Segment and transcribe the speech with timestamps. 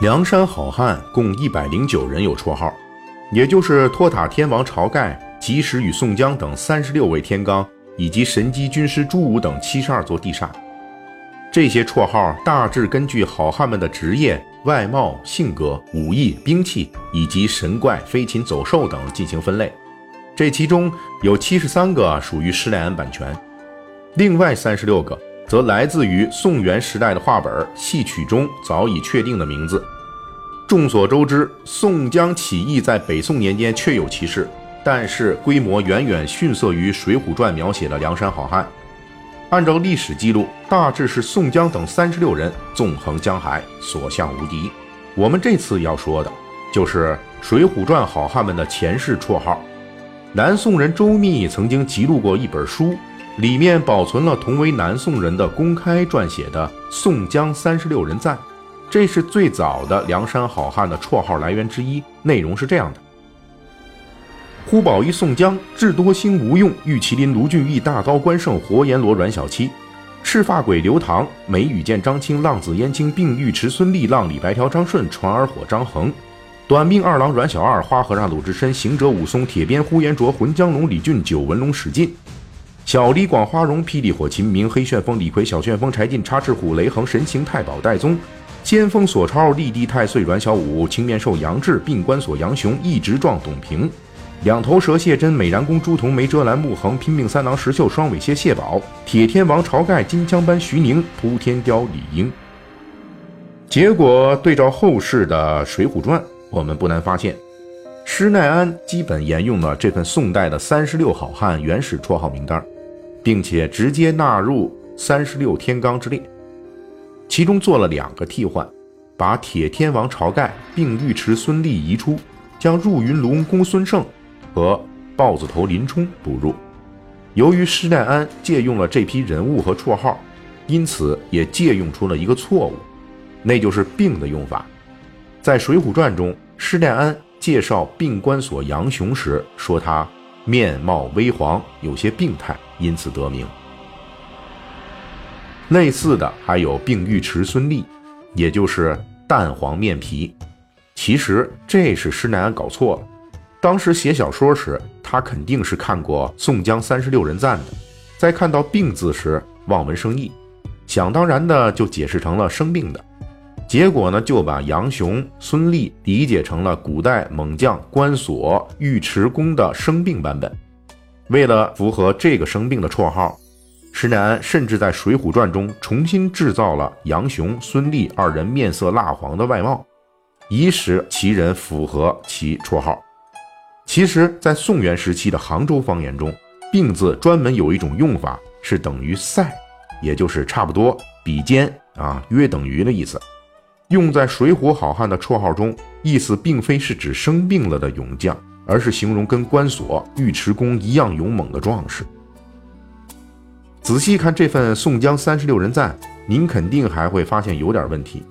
[0.00, 2.74] 梁山好汉共一百零九人有绰号，
[3.32, 7.66] 也就是托塔天王晁盖、及时雨宋江等三十六位天罡，
[7.98, 10.48] 以及神机军师朱武等七十二座地煞。
[11.52, 19.70] 这些绰号大致根据好汉们的职业、外貌、性格、武艺、兵器以及神怪、飞禽走兽等进行分类。
[20.34, 20.90] 这其中
[21.22, 23.36] 有七十三个属于施耐庵版权，
[24.14, 25.18] 另外三十六个。
[25.50, 29.84] 则来自于宋元时代的画本戏曲中早已确定的名字。
[30.68, 34.48] 众所周知，宋江起义在北宋年间确有其事，
[34.84, 38.64] 但是规模远远逊色于《水浒传》描写的梁山好汉。
[39.48, 44.70] 按照历史记录，大致是宋江等三十六人纵横江海，所向无敌。
[45.16, 46.30] 我们这次要说的，
[46.72, 49.60] 就是《水浒传》好汉们的前世绰号。
[50.32, 52.96] 南宋人周密曾经记录过一本书。
[53.40, 58.36] 里面保存了同为南宋人的公开撰写的《宋江三十六人赞》，
[58.90, 62.02] 这是最早的梁山好汉的绰号来源之一。
[62.22, 63.00] 内容是这样的：
[64.66, 69.70] 呼保义宋江，智多星吴用，玉麒麟卢俊义，大刀关胜，活阎罗阮小七，
[70.22, 76.12] 赤发鬼刘唐，梅雨剑张青，浪子燕青，并尉迟孙立，浪里白条张顺，传儿火张衡，
[76.68, 82.14] 短命二郎阮小二，花和尚鲁智深，行者武松，铁鞭呼延灼，浑江龙李俊，九纹龙史进。
[82.90, 88.18] 小李广花荣，霹雳火秦明，黑旋风李逵，小旋风柴进，插翅虎雷横，神行太保戴宗，
[88.64, 93.88] 尖锋索超，立地太岁阮小五，青面兽杨志，病关索杨雄，一直撞董平，
[94.42, 102.32] 两头蛇谢真，美髯公朱仝，梅遮拦穆恒，拼命三郎石秀，双尾蝎谢宝，铁天王晁盖，金枪班徐宁，扑天雕李应。
[103.68, 106.18] 结果对照后世的《水浒传》，
[106.50, 107.36] 我们不难发现，
[108.04, 112.60] 施耐庵基本沿用了这份宋代的三十六好汉原始绰号名单。
[113.22, 116.22] 并且直接纳入三十六天罡之列，
[117.28, 118.68] 其中做了两个替换，
[119.16, 122.18] 把铁天王晁盖并尉迟孙立移出，
[122.58, 124.04] 将入云龙公孙胜
[124.54, 124.82] 和
[125.16, 126.54] 豹子头林冲补入。
[127.34, 130.18] 由于施耐庵借用了这批人物和绰号，
[130.66, 132.74] 因此也借用出了一个错误，
[133.42, 134.66] 那就是“病”的用法。
[135.40, 140.06] 在《水浒传》中，施耐庵介绍病关索杨雄时，说他
[140.50, 142.56] 面貌微黄，有些病态。
[142.80, 143.46] 因此得名。
[145.68, 147.84] 类似的还有病尉迟孙立，
[148.34, 150.34] 也就是蛋黄面皮。
[150.94, 153.06] 其实这是施耐庵搞错了。
[153.60, 157.66] 当时写小说时，他肯定是看过《宋江三十六人赞》的，
[158.16, 160.32] 在看到“病”字时望文生义，
[160.86, 163.04] 想当然的就解释成了生病的。
[163.70, 170.52] 结果呢，就把杨雄、孙立理解成了古代猛将关索、尉迟恭的生病版本。
[171.28, 173.38] 为了符合这个生病的绰号，
[173.92, 179.86] 施耐庵甚至在《水浒传》中重新制造了杨雄、孙立二人面色蜡黄的外貌，
[180.48, 183.00] 以使其人符合其绰号。
[183.86, 186.34] 其实，在宋元时期的杭州方言中
[186.72, 189.56] ，“病”字专门有一种用法，是等于“赛”，
[190.02, 193.16] 也就是差不多、比肩啊，约等于的意思。
[193.90, 198.36] 用在水浒好汉的绰号中，意思并非是指生病了的勇将。
[198.66, 202.04] 而是形容跟关索、尉迟恭一样勇猛的壮士。
[203.82, 205.90] 仔细看这份《宋江三十六人赞》，
[206.28, 208.22] 您肯定还会发现有点问题。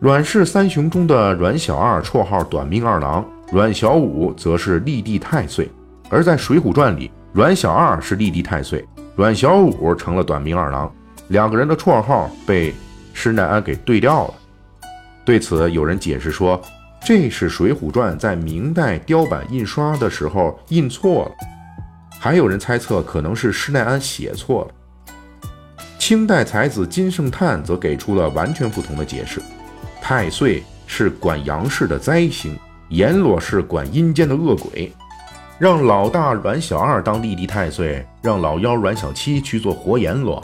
[0.00, 5.70] 阮氏三雄中的阮小二绰号短命二郎，阮小五则是立地太岁。
[6.10, 10.92] 而在《水浒传》里，阮小二是立地太岁，阮小五成了短命二郎，
[11.28, 12.74] 两个人的绰号被
[13.12, 14.34] 施耐庵给对调了。
[15.24, 16.60] 对此，有人解释说。
[17.04, 21.32] 这是《水浒传》在明代雕版印刷的时候印错了，
[22.20, 25.10] 还有人猜测可能是施耐庵写错了。
[25.98, 29.42] 清代才子金圣叹则给出了完全不同的解释：
[30.00, 32.56] 太岁是管阳世的灾星，
[32.90, 34.94] 阎罗是管阴间的恶鬼，
[35.58, 40.40] 让老大阮小二当立地太岁，让老幺阮小七去做活阎罗，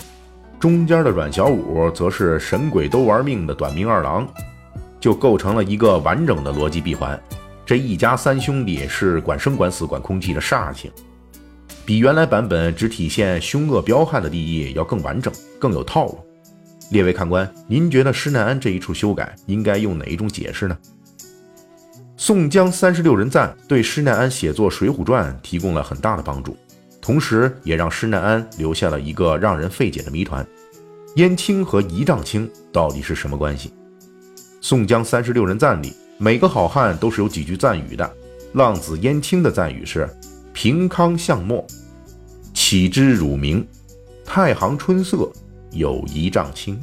[0.59, 4.29] 中间的阮小五则是神鬼都玩命的短命二郎。
[5.01, 7.17] 就构成了一个完整的逻辑闭环。
[7.65, 10.91] 这一家三兄弟是管生管死管空气的煞星，
[11.87, 16.19] 比原来版本只体现凶恶彪悍的利益要更完整、更有套路。
[16.91, 20.77] 列位看官，您觉得施耐庵这一处修改应该用哪一种解释呢？
[22.17, 26.57] 宋江三十六人赞对施耐庵写作《水浒传》提供了很大的帮助，
[27.01, 30.47] 同时也让施耐庵留下了一个让人费解的谜团：
[31.17, 33.73] 燕青和仪仗青到底是什么关系？
[34.61, 38.17] 宋江三十六人赞里，每个好汉都是有几句赞语的。
[38.55, 40.09] 浪子燕青的赞语是
[40.53, 41.65] ：“平康相莫，
[42.53, 43.67] 岂知汝名？
[44.25, 45.31] 太行春色，
[45.71, 46.81] 有一丈青。”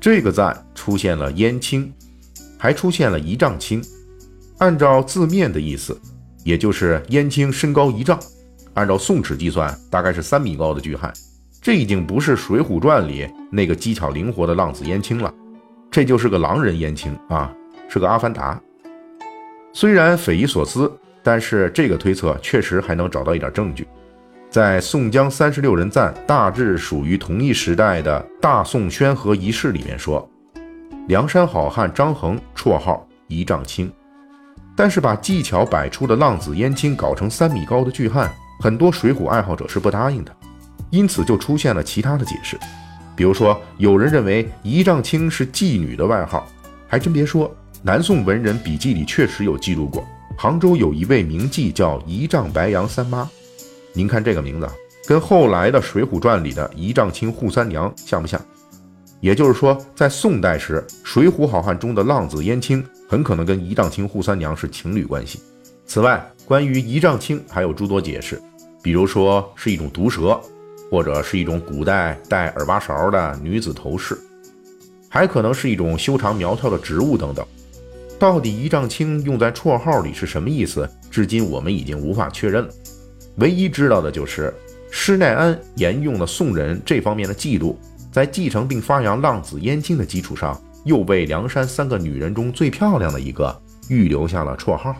[0.00, 1.92] 这个赞出现了燕青，
[2.56, 3.82] 还出现了一丈青。
[4.58, 6.00] 按照字面的意思，
[6.44, 8.18] 也就是燕青身高一丈，
[8.78, 11.12] 按照宋尺计算，大概是三米高的巨汉。
[11.60, 15.34] 这已经不是《水浒传》里那个机巧灵活的浪子燕青了，
[15.90, 17.52] 这就是个狼人燕青啊，
[17.88, 18.58] 是个阿凡达。
[19.72, 20.90] 虽然匪夷所思，
[21.24, 23.84] 但是这个推测确实还能找到一点证据。
[24.48, 30.26] 在《宋江三十六人赞》大致属于同一时代的大宋宣和遗事里面说，
[31.08, 33.92] 梁山好汉张衡绰号一丈青，
[34.76, 40.34] 但是把技巧百出的浪子燕青搞成三米高的巨汉，很多水浒爱好者是不答应的。
[40.90, 42.58] 因此就出现了其他的解释，
[43.14, 46.46] 比如说有人认为一丈青是妓女的外号，
[46.86, 50.02] 还真别说，南宋文人笔记里确实有记录过，
[50.36, 53.28] 杭州有一位名妓叫一丈白杨三妈。
[53.92, 54.66] 您看这个名字，
[55.06, 58.40] 跟后来的《水浒传》里的一丈青扈三娘像不像？
[59.20, 65.42] 也就是说，在宋代时，水浒好汉中的浪子燕青很可能跟一丈青扈三娘是情侣关系。
[65.84, 68.42] 此外，关于一丈青还有诸多解释，
[68.82, 70.40] 比如说是一种毒蛇。
[70.90, 74.18] 或者是一种古代戴耳挖勺的女子头饰，
[75.10, 77.44] 还可能是一种修长苗条的植物等等。
[78.18, 80.88] 到底一丈青用在绰号里是什么意思？
[81.10, 82.70] 至今我们已经无法确认了。
[83.36, 84.50] 唯一知道的就是
[84.90, 87.78] 施耐庵沿用了宋人这方面的记录，
[88.10, 93.54] 在继承并发扬浪子燕青的基础上，又为梁山三个女人中最漂亮的一个
[93.90, 94.96] 预留下了绰号。